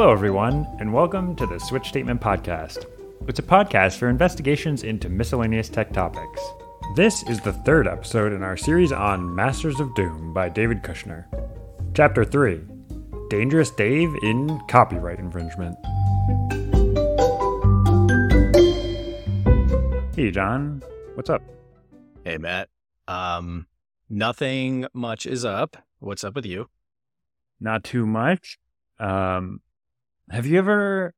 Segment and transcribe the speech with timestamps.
[0.00, 2.86] Hello, everyone, and welcome to the Switch Statement Podcast.
[3.28, 6.40] It's a podcast for investigations into miscellaneous tech topics.
[6.96, 11.26] This is the third episode in our series on Masters of Doom by David Kushner.
[11.94, 12.62] Chapter 3
[13.28, 15.76] Dangerous Dave in Copyright Infringement.
[20.16, 20.82] Hey, John.
[21.12, 21.42] What's up?
[22.24, 22.70] Hey, Matt.
[23.06, 23.66] Um,
[24.08, 25.76] nothing much is up.
[25.98, 26.70] What's up with you?
[27.60, 28.58] Not too much.
[28.98, 29.60] Um,
[30.30, 31.12] have you ever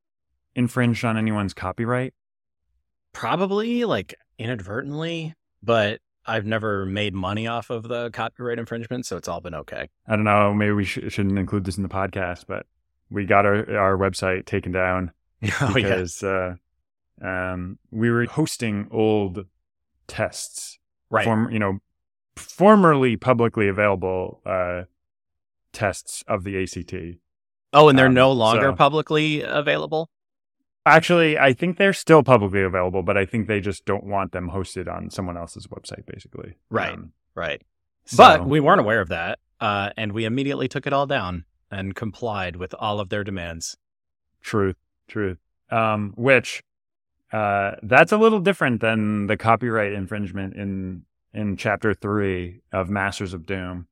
[0.55, 2.13] infringed on anyone's copyright?
[3.13, 9.27] Probably like inadvertently, but I've never made money off of the copyright infringement, so it's
[9.27, 9.89] all been okay.
[10.07, 10.53] I don't know.
[10.53, 12.65] Maybe we sh- shouldn't include this in the podcast, but
[13.09, 15.11] we got our, our website taken down
[15.61, 16.55] oh, because uh,
[17.21, 19.45] um, we were hosting old
[20.07, 21.25] tests, right?
[21.25, 21.79] Form, you know,
[22.35, 24.83] formerly publicly available uh,
[25.71, 27.19] tests of the ACT.
[27.73, 30.09] Oh, and they're Um, no longer so- publicly available.
[30.85, 34.49] Actually, I think they're still publicly available, but I think they just don't want them
[34.49, 36.55] hosted on someone else's website, basically.
[36.69, 36.93] Right.
[36.93, 37.61] Um, Right.
[38.05, 41.45] so- But we weren't aware of that, uh, and we immediately took it all down
[41.71, 43.77] and complied with all of their demands.
[44.41, 44.75] Truth,
[45.07, 45.39] truth.
[45.71, 46.63] Um, which
[47.31, 53.33] uh, that's a little different than the copyright infringement in in chapter three of Masters
[53.33, 53.87] of Doom.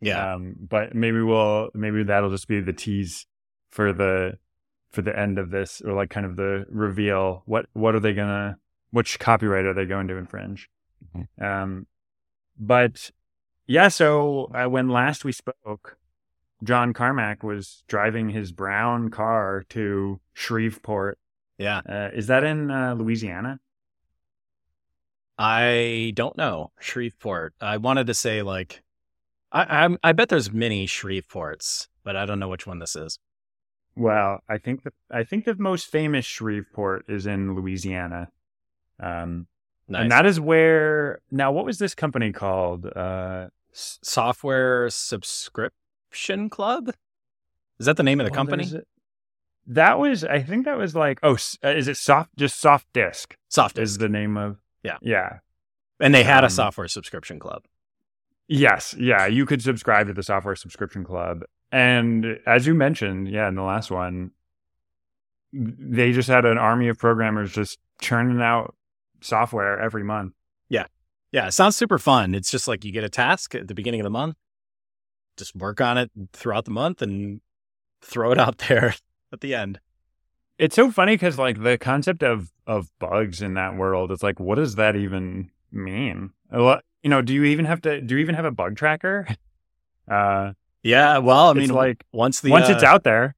[0.00, 0.34] Yeah.
[0.34, 3.26] Um, but maybe we'll maybe that'll just be the tease
[3.70, 4.38] for the
[4.90, 7.42] for the end of this, or like kind of the reveal.
[7.46, 8.58] What what are they gonna?
[8.90, 10.70] Which copyright are they going to infringe?
[11.40, 11.86] Um,
[12.58, 13.10] but
[13.66, 13.88] yeah.
[13.88, 15.98] So uh, when last we spoke,
[16.62, 21.18] John Carmack was driving his brown car to Shreveport.
[21.58, 21.80] yeah.
[21.88, 23.60] Uh, is that in uh, Louisiana?
[25.38, 27.54] I don't know Shreveport.
[27.60, 28.82] I wanted to say like,
[29.56, 33.18] I I'm, I bet there's many Shreveports, but I don't know which one this is.
[33.96, 38.28] Well, I think the I think the most famous Shreveport is in Louisiana.
[39.00, 39.46] Um,
[39.88, 40.02] Nice.
[40.02, 41.52] and that is where now.
[41.52, 42.86] What was this company called?
[42.86, 46.90] Uh, S- Software Subscription Club.
[47.78, 48.70] Is that the name of the well, company?
[49.68, 52.30] That was, I think that was like, oh, uh, is it soft?
[52.36, 54.58] Just Softdisk Soft is the name of.
[54.82, 54.98] Yeah.
[55.02, 55.38] yeah,
[56.00, 57.64] and they had um, a software subscription club.
[58.48, 59.26] Yes, yeah.
[59.26, 61.42] You could subscribe to the software subscription club,
[61.72, 64.30] and as you mentioned, yeah, in the last one,
[65.52, 68.74] they just had an army of programmers just churning out
[69.20, 70.34] software every month.
[70.68, 70.86] Yeah,
[71.32, 71.46] Yeah.
[71.48, 72.34] it sounds super fun.
[72.34, 74.36] It's just like you get a task at the beginning of the month,
[75.36, 77.40] just work on it throughout the month, and
[78.02, 78.94] throw it out there
[79.32, 79.80] at the end.
[80.58, 84.40] It's so funny because like the concept of of bugs in that world, it's like,
[84.40, 86.30] what does that even mean?
[87.06, 88.00] You know, do you even have to?
[88.00, 89.28] Do you even have a bug tracker?
[90.08, 90.52] Uh,
[90.84, 93.34] Yeah, well, I mean, like once the once uh, it's out there,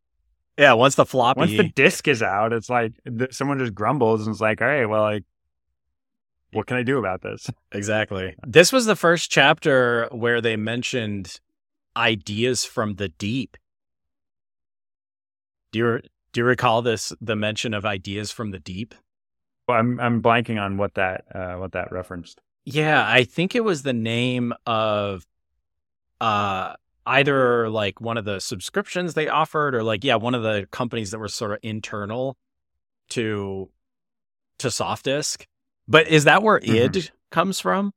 [0.58, 4.26] yeah, once the floppy, once the disc is out, it's like th- someone just grumbles
[4.26, 5.24] and it's like, all right, well, like,
[6.52, 7.48] what can I do about this?
[7.72, 8.34] Exactly.
[8.46, 11.40] This was the first chapter where they mentioned
[11.96, 13.56] ideas from the deep.
[15.72, 16.00] Do you
[16.34, 18.94] do you recall this the mention of ideas from the deep?
[19.66, 22.42] Well, I'm I'm blanking on what that uh, what that referenced.
[22.64, 25.26] Yeah, I think it was the name of
[26.20, 26.74] uh
[27.06, 31.10] either like one of the subscriptions they offered or like yeah, one of the companies
[31.12, 32.36] that were sort of internal
[33.10, 33.70] to
[34.58, 35.46] to Softdisk.
[35.88, 36.96] But is that where Mhm.
[36.96, 37.92] id comes from?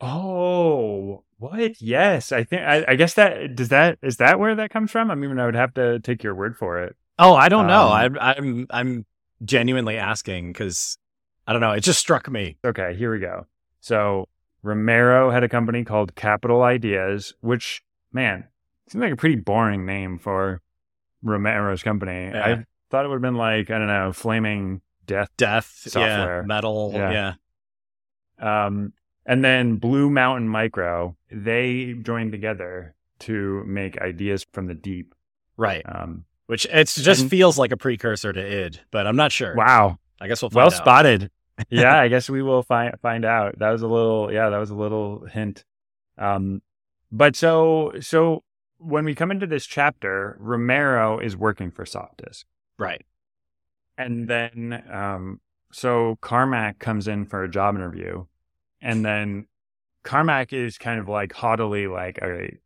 [0.00, 1.80] Oh, what?
[1.80, 5.10] Yes, I think I, I guess that does that is that where that comes from?
[5.10, 6.96] I mean, I would have to take your word for it.
[7.18, 7.86] Oh, I don't know.
[7.86, 9.06] Um, I'm I'm I'm
[9.44, 10.98] genuinely asking because
[11.46, 11.72] I don't know.
[11.72, 12.56] It just struck me.
[12.64, 13.46] Okay, here we go.
[13.80, 14.28] So
[14.62, 17.82] Romero had a company called Capital Ideas, which
[18.12, 18.44] man
[18.88, 20.62] seems like a pretty boring name for
[21.22, 22.30] Romero's company.
[22.32, 22.44] Yeah.
[22.46, 25.28] I thought it would have been like I don't know, Flaming Death.
[25.36, 26.40] Death, Software.
[26.40, 27.34] yeah, metal, Yeah.
[28.40, 28.66] yeah.
[28.66, 28.92] Um,
[29.26, 35.14] and then Blue Mountain Micro, they joined together to make Ideas from the Deep.
[35.56, 35.82] right.
[35.86, 39.54] Um, Which it just and- feels like a precursor to id, but I'm not sure.
[39.54, 40.72] wow, I guess we'll find well out.
[40.72, 41.30] spotted.
[41.68, 43.58] yeah, I guess we will find find out.
[43.58, 45.64] That was a little yeah, that was a little hint.
[46.16, 46.62] Um
[47.12, 48.42] but so so
[48.78, 52.44] when we come into this chapter, Romero is working for Softdisk.
[52.78, 53.04] Right.
[53.98, 55.40] And then um
[55.72, 58.24] so Carmack comes in for a job interview
[58.80, 59.46] and then
[60.04, 62.58] Carmack is kind of like haughtily like, all right,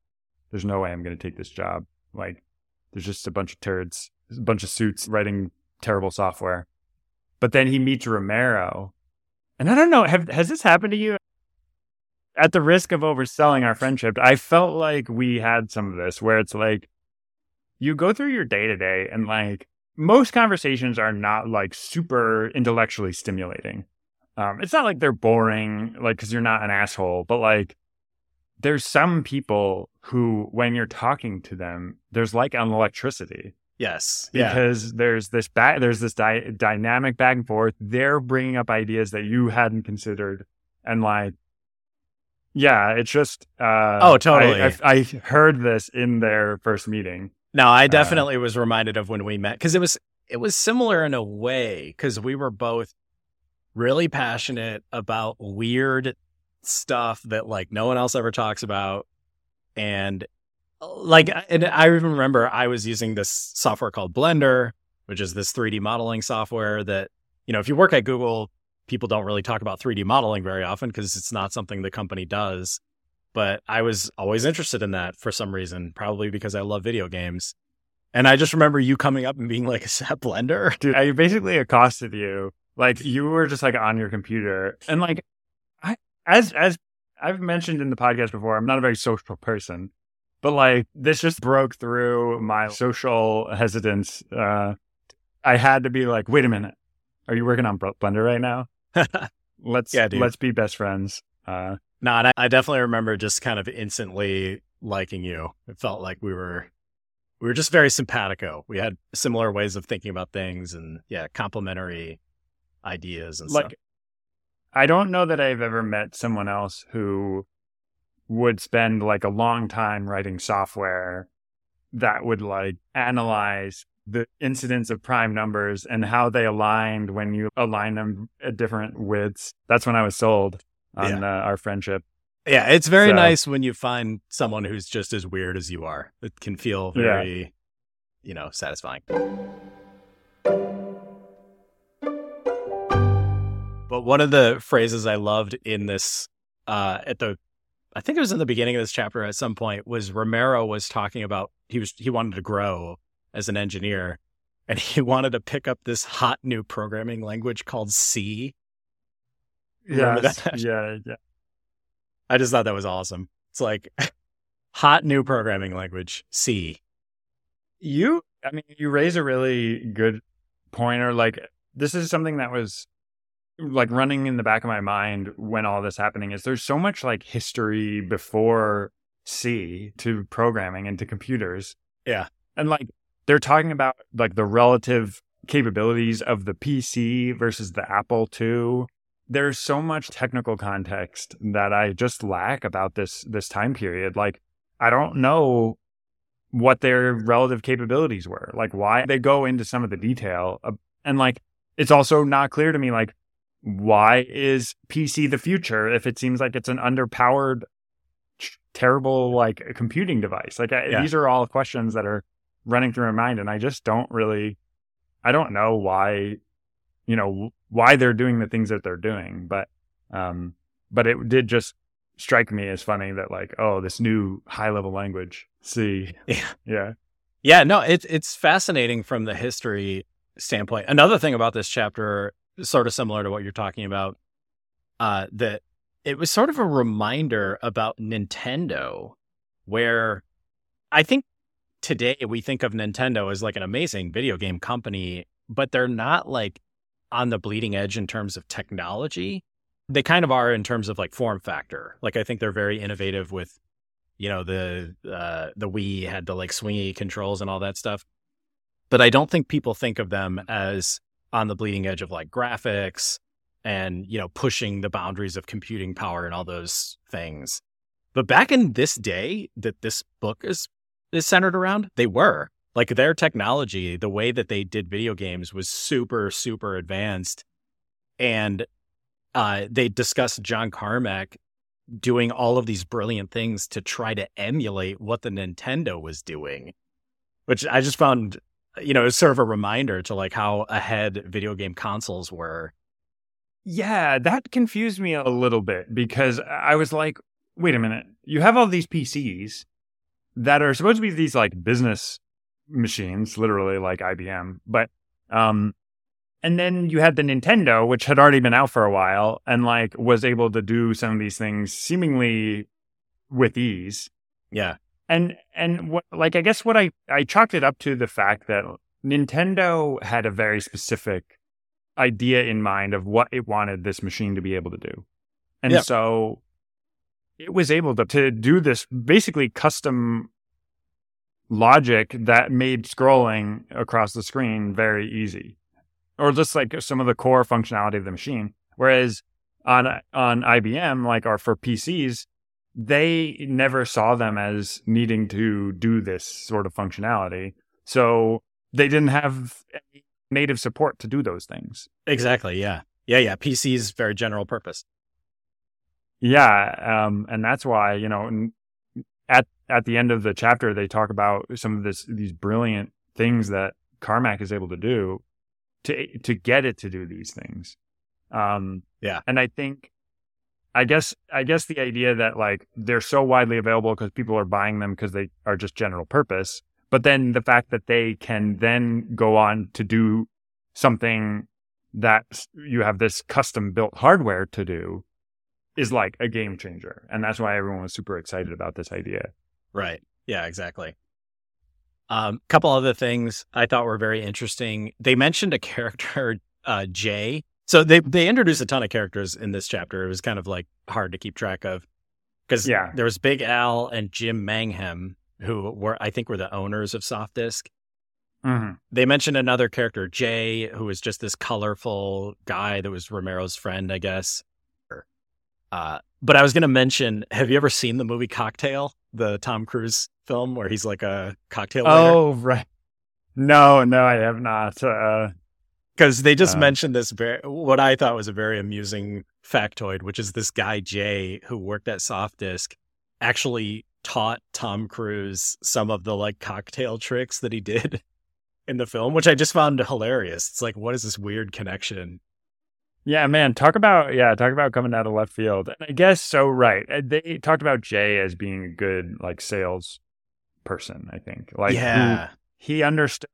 [0.52, 1.86] there's no way I'm gonna take this job.
[2.14, 2.44] Like
[2.92, 5.50] there's just a bunch of turds, a bunch of suits writing
[5.82, 6.68] terrible software.
[7.40, 8.92] But then he meets Romero.
[9.58, 11.16] And I don't know, have, has this happened to you?
[12.36, 16.22] At the risk of overselling our friendship, I felt like we had some of this
[16.22, 16.88] where it's like
[17.78, 22.48] you go through your day to day and like most conversations are not like super
[22.50, 23.84] intellectually stimulating.
[24.36, 27.76] Um, it's not like they're boring, like, because you're not an asshole, but like,
[28.60, 33.54] there's some people who, when you're talking to them, there's like an electricity.
[33.78, 34.28] Yes.
[34.32, 34.90] Because yeah.
[34.94, 37.74] there's this back, there's this di- dynamic back and forth.
[37.80, 40.44] They're bringing up ideas that you hadn't considered,
[40.84, 41.34] and like,
[42.54, 43.46] yeah, it's just.
[43.58, 44.60] Uh, oh, totally.
[44.60, 47.30] I, I, I heard this in their first meeting.
[47.54, 49.96] No, I uh, definitely uh, was reminded of when we met because it was
[50.28, 52.94] it was similar in a way because we were both
[53.74, 56.16] really passionate about weird
[56.62, 59.06] stuff that like no one else ever talks about
[59.76, 60.26] and
[60.80, 64.72] like and I even remember I was using this software called Blender,
[65.06, 67.10] which is this 3D modeling software that
[67.46, 68.50] you know if you work at Google,
[68.86, 72.24] people don't really talk about 3D modeling very often because it's not something the company
[72.24, 72.80] does.
[73.34, 77.08] But I was always interested in that for some reason, probably because I love video
[77.08, 77.54] games.
[78.14, 81.10] And I just remember you coming up and being like, "Is that Blender?" Dude, I
[81.12, 85.24] basically accosted you like you were just like on your computer, and like
[85.82, 85.96] I
[86.26, 86.78] as as
[87.20, 89.90] I've mentioned in the podcast before, I'm not a very social person,
[90.40, 94.22] but like this just broke through my social hesitance.
[94.30, 94.74] Uh,
[95.44, 96.74] I had to be like, wait a minute,
[97.26, 98.66] are you working on Blender right now?
[99.62, 100.20] let's yeah, dude.
[100.20, 101.22] let's be best friends.
[101.46, 105.50] Uh, no, I, I definitely remember just kind of instantly liking you.
[105.66, 106.70] It felt like we were
[107.40, 108.64] we were just very simpatico.
[108.68, 112.20] We had similar ways of thinking about things, and yeah, complementary
[112.84, 113.72] ideas and like, stuff.
[114.72, 117.46] I don't know that I've ever met someone else who
[118.28, 121.28] would spend like a long time writing software
[121.92, 127.50] that would like analyze the incidence of prime numbers and how they aligned when you
[127.56, 129.52] align them at different widths.
[129.68, 130.62] That's when I was sold
[130.96, 131.40] on yeah.
[131.40, 132.02] uh, our friendship.
[132.46, 135.84] Yeah, it's very so, nice when you find someone who's just as weird as you
[135.84, 136.12] are.
[136.22, 137.48] It can feel very, yeah.
[138.22, 139.02] you know, satisfying.
[143.90, 146.28] But one of the phrases I loved in this,
[146.66, 147.38] uh, at the,
[147.98, 150.64] I think it was in the beginning of this chapter at some point, was Romero
[150.64, 153.00] was talking about he was he wanted to grow
[153.34, 154.20] as an engineer,
[154.68, 158.54] and he wanted to pick up this hot new programming language called C.
[159.88, 161.16] Yeah, yeah, yeah.
[162.30, 163.30] I just thought that was awesome.
[163.50, 163.88] It's like
[164.74, 166.78] hot new programming language C.
[167.80, 170.20] You, I mean, you raise a really good
[170.70, 171.12] pointer.
[171.12, 171.40] Like
[171.74, 172.86] this is something that was
[173.58, 176.78] like running in the back of my mind when all this happening is there's so
[176.78, 178.92] much like history before
[179.24, 181.76] C to programming and to computers.
[182.06, 182.28] Yeah.
[182.56, 182.88] And like
[183.26, 188.86] they're talking about like the relative capabilities of the PC versus the Apple II.
[189.28, 194.16] There's so much technical context that I just lack about this this time period.
[194.16, 194.40] Like
[194.80, 195.78] I don't know
[196.50, 200.60] what their relative capabilities were, like why they go into some of the detail.
[200.64, 200.72] Uh,
[201.04, 201.40] and like
[201.76, 203.14] it's also not clear to me like
[203.62, 207.62] why is PC the future if it seems like it's an underpowered,
[208.72, 210.58] terrible like computing device?
[210.58, 212.24] Like I, these are all questions that are
[212.64, 214.58] running through my mind, and I just don't really,
[215.24, 216.36] I don't know why,
[217.06, 219.68] you know, why they're doing the things that they're doing, but,
[220.12, 220.54] um,
[220.90, 221.74] but it did just
[222.16, 226.92] strike me as funny that like, oh, this new high level language, C, yeah, yeah,
[227.42, 227.64] yeah.
[227.64, 230.06] No, it's it's fascinating from the history
[230.38, 230.86] standpoint.
[230.88, 234.18] Another thing about this chapter sort of similar to what you're talking about,
[235.00, 235.62] uh, that
[236.04, 239.12] it was sort of a reminder about Nintendo,
[239.64, 240.22] where
[240.90, 241.24] I think
[241.82, 246.28] today we think of Nintendo as like an amazing video game company, but they're not
[246.28, 246.60] like
[247.12, 249.42] on the bleeding edge in terms of technology.
[249.88, 251.96] They kind of are in terms of like form factor.
[252.02, 253.58] Like I think they're very innovative with,
[254.18, 258.04] you know, the uh, the Wii had the like swingy controls and all that stuff.
[258.90, 261.00] But I don't think people think of them as
[261.32, 263.18] on the bleeding edge of like graphics
[263.64, 267.60] and you know pushing the boundaries of computing power and all those things.
[268.14, 270.68] But back in this day that this book is
[271.12, 272.48] is centered around they were.
[272.74, 277.44] Like their technology the way that they did video games was super super advanced.
[278.18, 278.66] And
[279.34, 281.36] uh, they discussed john carmack
[282.00, 286.72] doing all of these brilliant things to try to emulate what the nintendo was doing
[287.44, 288.38] which i just found
[288.82, 292.72] you know, it's sort of a reminder to like how ahead video game consoles were.
[293.64, 297.18] Yeah, that confused me a little bit because I was like,
[297.56, 299.66] wait a minute, you have all these PCs
[300.36, 302.20] that are supposed to be these like business
[302.68, 304.90] machines, literally like IBM, but
[305.30, 305.74] um
[306.42, 309.64] and then you had the Nintendo, which had already been out for a while and
[309.64, 312.68] like was able to do some of these things seemingly
[313.30, 314.08] with ease.
[314.50, 314.76] Yeah.
[315.08, 318.46] And and what, like I guess what I I chalked it up to the fact
[318.48, 318.64] that
[319.04, 321.38] Nintendo had a very specific
[321.96, 325.04] idea in mind of what it wanted this machine to be able to do,
[325.62, 325.80] and Yeah.
[325.80, 326.42] so
[327.38, 330.30] it was able to to do this basically custom
[331.48, 335.56] logic that made scrolling across the screen very easy,
[336.18, 338.54] or just like some of the core functionality of the machine.
[338.76, 339.22] Whereas
[339.64, 342.26] on on IBM, like or for PCs,
[342.80, 347.54] they never saw them as needing to do this sort of functionality.
[347.84, 348.42] So
[348.72, 351.88] they didn't have any native support to do those things.
[352.06, 352.60] Exactly.
[352.60, 352.82] Yeah.
[353.06, 353.18] Yeah.
[353.18, 353.34] Yeah.
[353.36, 354.84] PC is very general purpose.
[356.20, 358.48] Yeah, um, and that's why you know
[359.28, 362.92] at at the end of the chapter they talk about some of this these brilliant
[363.16, 365.22] things that Carmack is able to do
[365.84, 367.76] to to get it to do these things.
[368.30, 369.20] Um, Yeah.
[369.26, 369.90] and I think,
[370.74, 374.44] I guess I guess the idea that like they're so widely available because people are
[374.44, 378.56] buying them because they are just general purpose, but then the fact that they can
[378.58, 380.28] then go on to do
[380.74, 381.46] something
[381.94, 385.04] that you have this custom built hardware to do
[385.76, 387.06] is like a game changer.
[387.10, 389.30] And that's why everyone was super excited about this idea.
[389.72, 390.02] Right.
[390.26, 390.94] Yeah, exactly.
[392.10, 394.92] Um, couple other things I thought were very interesting.
[394.98, 397.44] They mentioned a character, uh, Jay.
[397.68, 400.04] So they they introduced a ton of characters in this chapter.
[400.04, 401.86] It was kind of like hard to keep track of
[402.48, 402.90] because Yeah.
[402.94, 407.02] there was Big Al and Jim Mangham, who were I think were the owners of
[407.02, 407.68] Softdisk.
[408.44, 408.72] Mm-hmm.
[408.90, 413.92] They mentioned another character, Jay, who was just this colorful guy that was Romero's friend,
[413.92, 414.42] I guess.
[415.70, 419.36] Uh, but I was going to mention, have you ever seen the movie Cocktail, the
[419.38, 421.96] Tom Cruise film where he's like a cocktail waiter?
[421.96, 422.64] Oh, right.
[423.36, 424.82] No, no, I have not.
[424.82, 425.28] Uh,
[425.98, 430.02] Because they just Um, mentioned this very, what I thought was a very amusing factoid,
[430.02, 432.74] which is this guy Jay who worked at Softdisk
[433.20, 438.00] actually taught Tom Cruise some of the like cocktail tricks that he did
[438.68, 440.48] in the film, which I just found hilarious.
[440.48, 442.20] It's like, what is this weird connection?
[443.04, 445.68] yeah, man, talk about yeah, talk about coming out of left field.
[445.68, 446.46] And I guess so.
[446.46, 449.98] Right, Uh, they talked about Jay as being a good like sales
[450.62, 451.08] person.
[451.12, 453.30] I think like yeah, he understood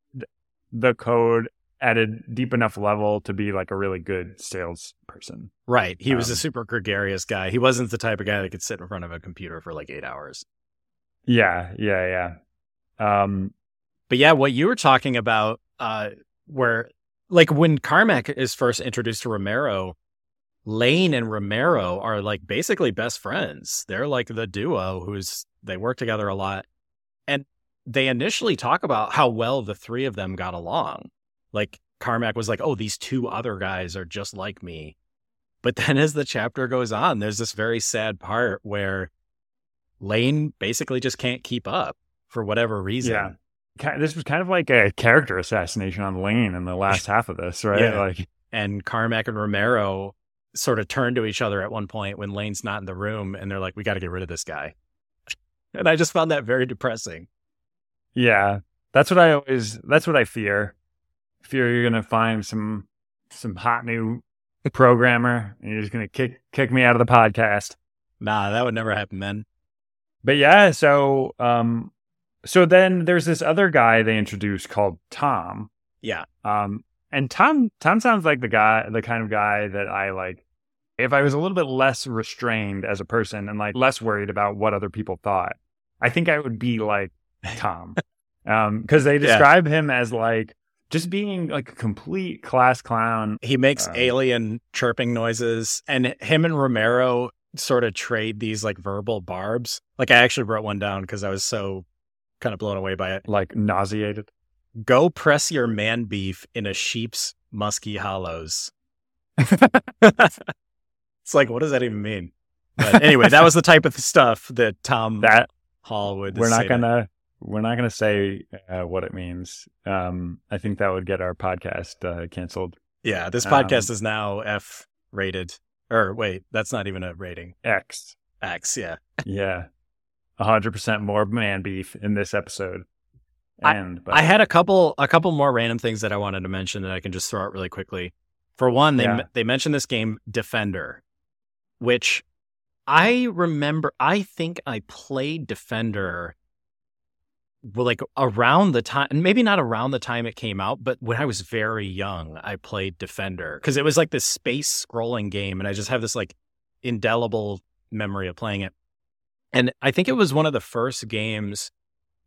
[0.73, 1.49] the code
[1.85, 5.50] at a deep enough level to be like a really good salesperson.
[5.67, 5.97] right.
[6.00, 7.50] He was a Um, super gregarious guy.
[7.50, 9.75] He wasn't the type of guy that could sit in front of a computer for
[9.75, 10.45] like eight hours.
[11.26, 12.35] Yeah, yeah,
[12.99, 13.23] yeah.
[13.23, 13.53] Um,
[14.09, 16.11] But yeah, what you were talking about, uh,
[16.47, 16.91] where
[17.29, 19.97] like when Carmack is first introduced to Romero,
[20.64, 23.85] Lane and Romero are like basically best friends.
[23.88, 26.64] They're like the duo who's they work together a lot.
[27.26, 27.45] And
[27.87, 31.11] they initially talk about how well the three of them got along.
[31.55, 34.97] Like Carmack was like, oh, these two other guys are just like me.
[35.63, 39.11] But then as the chapter goes on, there's this very sad part where
[40.01, 41.97] Lane basically just can't keep up
[42.29, 43.15] for whatever reason.
[43.79, 43.97] Yeah.
[43.97, 47.39] this was kind of like a character assassination on Lane in the last half of
[47.39, 47.81] this, right?
[47.81, 47.99] Yeah.
[47.99, 50.15] Like, and Carmack and Romero
[50.55, 53.35] sort of turn to each other at one point when Lane's not in the room
[53.35, 54.75] and they're like, we got to get rid of this guy.
[55.77, 57.27] And I just found that very depressing.
[58.15, 58.61] yeah,
[58.93, 59.77] that's what I always.
[59.83, 60.77] That's what I fear.
[61.45, 62.89] Fear you're gonna find some
[63.31, 64.21] some hot new
[64.73, 67.77] programmer and you're just gonna kick kick me out of the podcast.
[68.21, 69.45] Nah, that would never happen, man.
[70.23, 71.93] But yeah, so um,
[72.47, 75.71] so then there's this other guy they introduced called Tom.
[76.01, 76.25] Yeah.
[76.45, 80.45] Um, and Tom Tom sounds like the guy, the kind of guy that I like.
[80.97, 84.31] If I was a little bit less restrained as a person and like less worried
[84.31, 85.57] about what other people thought,
[86.01, 87.11] I think I would be like
[87.57, 87.97] Tom.
[88.47, 89.27] um, because they Yeah.
[89.27, 90.55] describe him as like
[90.91, 93.38] just being like a complete class clown.
[93.43, 98.79] He makes Um, alien chirping noises, and him and Romero sort of trade these like
[98.79, 99.81] verbal barbs.
[99.99, 101.85] Like, I actually wrote one down because I was so
[102.41, 103.29] kind of blown away by it.
[103.29, 104.29] Like nauseated.
[104.85, 108.73] Go press your man beef in a sheep's musky hollows.
[109.38, 112.33] it's like, what does that even mean?
[112.76, 115.49] But anyway, that was the type of stuff that Tom That
[115.83, 116.37] Hall would.
[116.37, 117.09] we're say not to- gonna
[117.45, 119.69] we're not gonna say uh, what it means.
[119.87, 122.77] Um, I think that would get our podcast uh, canceled.
[123.03, 125.55] Yeah, this um, podcast is now F rated.
[125.91, 127.55] Or wait, that's not even a rating.
[127.63, 128.17] X.
[128.41, 128.77] X.
[128.77, 128.97] Yeah.
[129.25, 129.65] Yeah.
[130.39, 132.83] A hundred percent more man beef in this episode.
[133.63, 136.49] And but I had a couple a couple more random things that I wanted to
[136.49, 138.13] mention that I can just throw out really quickly.
[138.57, 139.23] For one, they Yeah.
[139.35, 141.03] they mentioned this game Defender,
[141.79, 142.25] which
[142.87, 143.93] I remember.
[144.01, 146.35] I think I played Defender,
[147.75, 151.18] like around the time, and maybe not around the time it came out, but when
[151.18, 155.61] I was very young, I played Defender because it was like this space scrolling game,
[155.61, 156.35] and I just have this like
[156.83, 158.73] indelible memory of playing it.
[159.52, 161.71] And I think it was one of the first games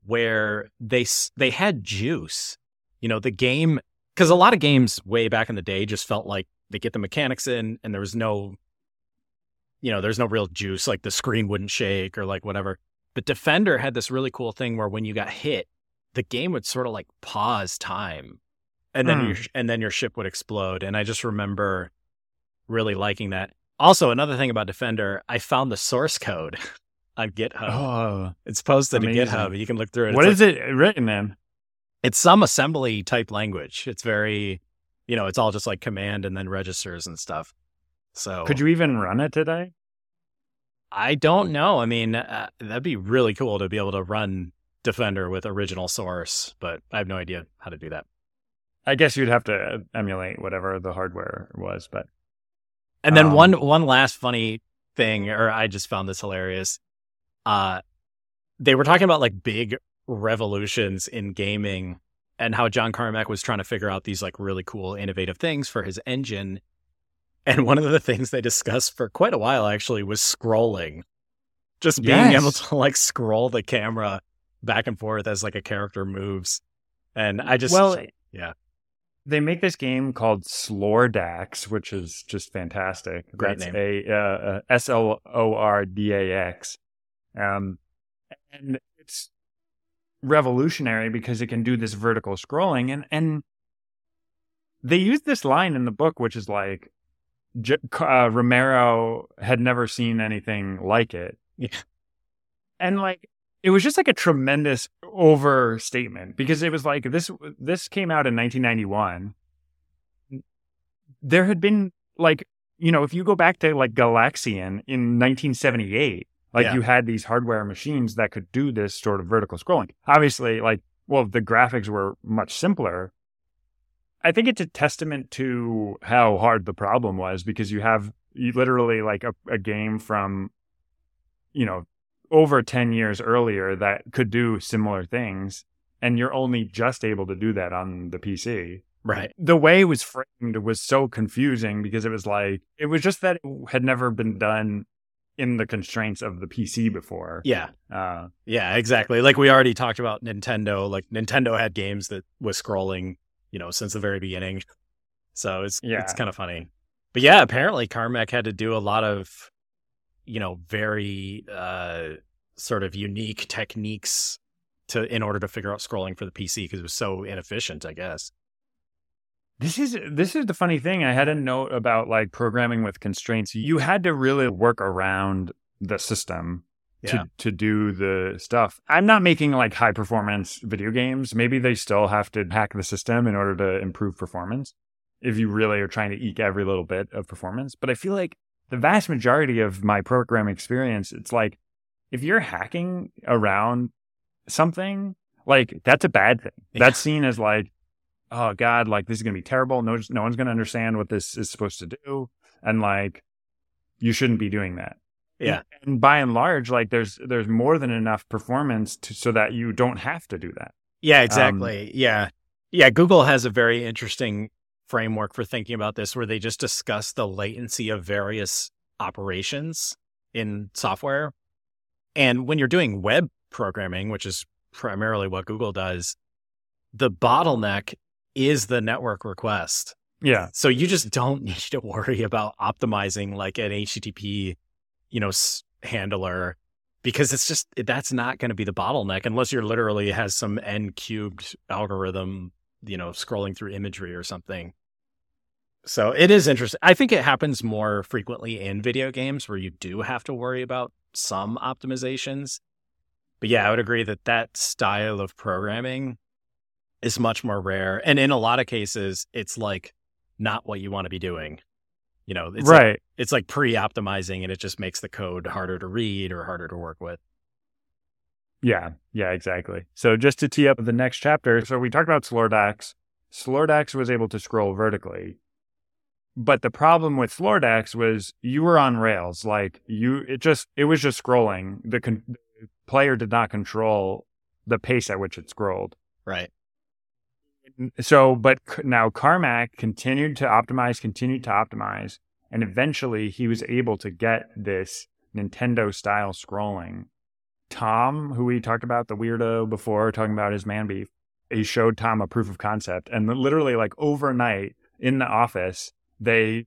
[0.05, 2.57] where they they had juice.
[3.01, 3.79] You know, the game
[4.15, 6.93] because a lot of games way back in the day just felt like they get
[6.93, 8.55] the mechanics in and there was no
[9.81, 12.79] you know, there's no real juice like the screen wouldn't shake or like whatever.
[13.17, 15.67] But Defender had this really cool thing where when you got hit,
[16.13, 18.41] the game would sort of like pause time
[18.93, 19.25] and then Hmm.
[19.29, 21.89] your and then your ship would explode and I just remember
[22.67, 23.53] really liking that.
[23.79, 26.57] Also, another thing about Defender, I found the source code
[27.17, 27.69] on GitHub.
[27.71, 29.07] Oh, It's posted to.
[29.07, 29.57] GitHub.
[29.57, 30.13] You can look through it.
[30.13, 31.35] what it's is it written in?
[32.03, 33.85] it's some assembly type language.
[33.87, 34.61] It's very,
[35.07, 37.51] you know, it's all just like command and then registers and stuff.
[38.13, 39.73] So Could you even run it today?
[40.91, 41.79] I don't know.
[41.79, 44.51] I mean, uh, that'd be really cool to be able to run
[44.83, 48.05] Defender with original source, but I have no idea how to do that.
[48.85, 52.07] I guess you'd have to emulate whatever the hardware was, but
[53.03, 54.61] And then Um, one one last funny
[54.95, 56.79] thing, or I just found this hilarious.
[57.45, 57.81] Uh,
[58.59, 59.75] they were talking about like big
[60.07, 61.99] revolutions in gaming
[62.39, 65.67] and how John Carmack was trying to figure out these like really cool, innovative things
[65.67, 66.61] for his engine.
[67.47, 71.03] And one of the things they discussed for quite a while actually was scrolling,
[71.79, 72.41] just being Yes.
[72.41, 74.19] able to like scroll the camera
[74.61, 76.61] back and forth as like a character moves.
[77.15, 77.97] And I just well,
[78.33, 78.51] yeah.
[79.25, 83.25] They make this game called Slordax, which is just fantastic.
[83.35, 84.05] Great That's name.
[84.07, 86.77] a uh, uh, S L O R D A X,
[87.37, 87.77] um,
[88.51, 89.29] and it's
[90.21, 93.43] revolutionary because it can do this vertical scrolling, and and
[94.83, 96.91] they use this line in the book, which is like
[97.99, 101.69] uh, Romero had never seen anything like it, Yeah.
[102.79, 103.29] and like
[103.63, 108.27] it was just like a tremendous overstatement because it was like this this came out
[108.27, 109.33] in 1991
[111.21, 112.47] there had been like
[112.77, 116.73] you know if you go back to like galaxian in 1978 like Yeah.
[116.75, 120.81] you had these hardware machines that could do this sort of vertical scrolling obviously like
[121.07, 123.11] well the graphics were much simpler
[124.27, 128.51] i think it's a testament to how hard the problem was because you have you
[128.51, 130.51] literally like a, a game from
[131.53, 131.83] you know
[132.29, 135.65] over 10 years earlier that could do similar things
[136.01, 139.31] and you're only just able to do that on the pc Right.
[139.37, 143.21] the way it was framed was so confusing because it was like it was just
[143.21, 144.85] that it had never been done
[145.37, 147.41] in the constraints of the PC before.
[147.45, 147.69] Yeah.
[147.91, 149.21] Uh, Yeah, exactly.
[149.21, 150.89] Like we already talked about Nintendo.
[150.89, 153.17] Like Nintendo had games that was scrolling,
[153.51, 154.61] you know, since the very beginning.
[155.33, 156.01] So it's Yeah.
[156.01, 156.69] it's kind of funny.
[157.13, 159.29] But yeah, apparently Carmack had to do a lot of,
[160.25, 162.09] you know, very uh
[162.57, 164.39] sort of unique techniques
[164.89, 167.85] to in order to figure out scrolling for the PC because it was so inefficient,
[167.85, 168.31] I guess.
[169.59, 171.03] this is this is the funny thing.
[171.03, 173.55] I had a note about like programming with constraints.
[173.55, 176.63] You had to really work around the system
[177.01, 177.11] Yeah.
[177.11, 178.81] to to do the stuff.
[178.89, 181.35] I'm not making like high performance video games.
[181.35, 184.73] Maybe they still have to hack the system in order to improve performance
[185.21, 187.75] if you really are trying to eke every little bit of performance.
[187.75, 188.35] But I feel like
[188.69, 191.57] the vast majority of my programming experience, it's like
[192.11, 193.91] if you're hacking around
[194.47, 196.51] something, like that's a bad thing.
[196.73, 196.79] Yeah.
[196.79, 197.71] That's seen as like,
[198.31, 199.81] oh God, like this is gonna be terrible.
[199.81, 202.29] No, no one's gonna understand what this is supposed to do,
[202.61, 203.23] and like
[203.99, 204.97] you shouldn't be doing that.
[205.39, 205.61] Yeah.
[205.83, 209.71] And by and large, like there's there's more than enough performance to, so that you
[209.71, 210.73] don't have to do that.
[211.01, 211.91] Yeah, um, exactly.
[211.93, 212.29] yeah.
[212.71, 214.49] Yeah, Google has a very interesting
[214.87, 219.95] framework for thinking about this where they just discuss the latency of various operations
[220.33, 221.33] in software.
[222.15, 226.15] And when you're doing web programming, which is primarily what Google does,
[226.93, 227.93] the bottleneck
[228.35, 229.95] is the network request.
[230.21, 230.49] Yeah.
[230.53, 234.55] So you just don't need to worry about optimizing like an HTTP,
[235.09, 235.31] you know,
[235.83, 236.57] handler
[237.03, 240.59] because it's just that's not going to be the bottleneck unless you're literally has some
[240.63, 242.51] n cubed algorithm,
[242.85, 244.73] you know, scrolling through imagery or something.
[245.85, 246.79] So it is interesting.
[246.81, 250.61] I think it happens more frequently in video games where you do have to worry
[250.61, 252.59] about some optimizations.
[253.39, 256.17] But yeah, I would agree that that style of programming
[257.01, 258.01] is much more rare.
[258.03, 259.93] And in a lot of cases, it's like
[260.37, 261.59] not what you want to be doing.
[262.25, 263.01] You know, it's like, right.
[263.17, 266.77] It's like pre-optimizing and it just makes the code harder to read or harder to
[266.77, 267.19] work with.
[268.61, 269.85] Yeah, yeah, exactly.
[269.93, 272.95] So just to tee up the next chapter, so we talked about Slordax.
[273.31, 275.37] Slordax was able to scroll vertically.
[276.35, 279.43] But the problem with Slordax was you were on rails.
[279.43, 281.79] Like you it just it was just scrolling.
[281.83, 282.23] The, con-
[282.87, 284.25] player did not control
[284.65, 285.95] the pace at which it scrolled.
[286.25, 286.51] Right.
[287.99, 292.19] So, but now Carmack continued to optimize, continued to optimize,
[292.51, 297.05] and eventually he was able to get this Nintendo style scrolling
[297.69, 301.09] Tom, who we talked about, the weirdo before, talking about his man beef,
[301.49, 306.65] he showed Tom a proof of concept, and literally like overnight in the office, they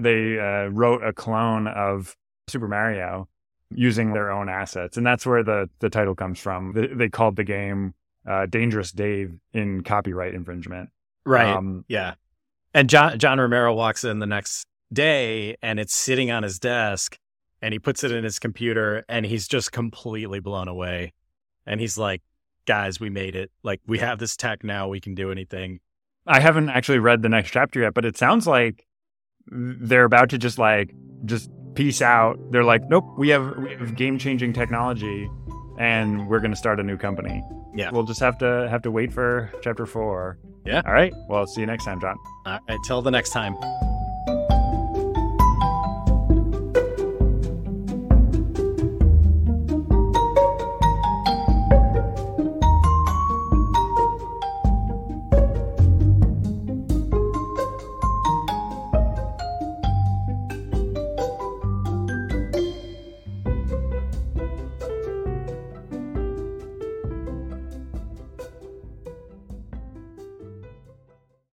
[0.00, 2.16] they uh, wrote a clone of
[2.48, 3.28] Super Mario
[3.70, 6.72] using their own assets, and that's where the the title comes from.
[6.72, 7.94] They, they called the game
[8.26, 10.90] uh, Dangerous Dave in copyright infringement.
[11.24, 11.48] Right.
[11.48, 12.14] Um, yeah.
[12.74, 17.18] And John John Romero walks in the next day, and it's sitting on his desk,
[17.60, 21.12] and he puts it in his computer, and he's just completely blown away.
[21.66, 22.22] And he's like,
[22.66, 23.50] "Guys, we made it!
[23.62, 24.88] Like, we have this tech now.
[24.88, 25.80] We can do anything."
[26.26, 28.86] I haven't actually read the next chapter yet, but it sounds like
[29.46, 32.38] they're about to just like just peace out.
[32.50, 35.28] They're like, nope, we have we have game changing technology,
[35.78, 37.42] and we're going to start a new company.
[37.74, 40.38] Yeah, we'll just have to have to wait for chapter four.
[40.64, 40.82] Yeah.
[40.86, 41.12] All right.
[41.28, 42.16] Well, see you next time, John.
[42.46, 42.78] All right.
[42.84, 43.56] Till the next time.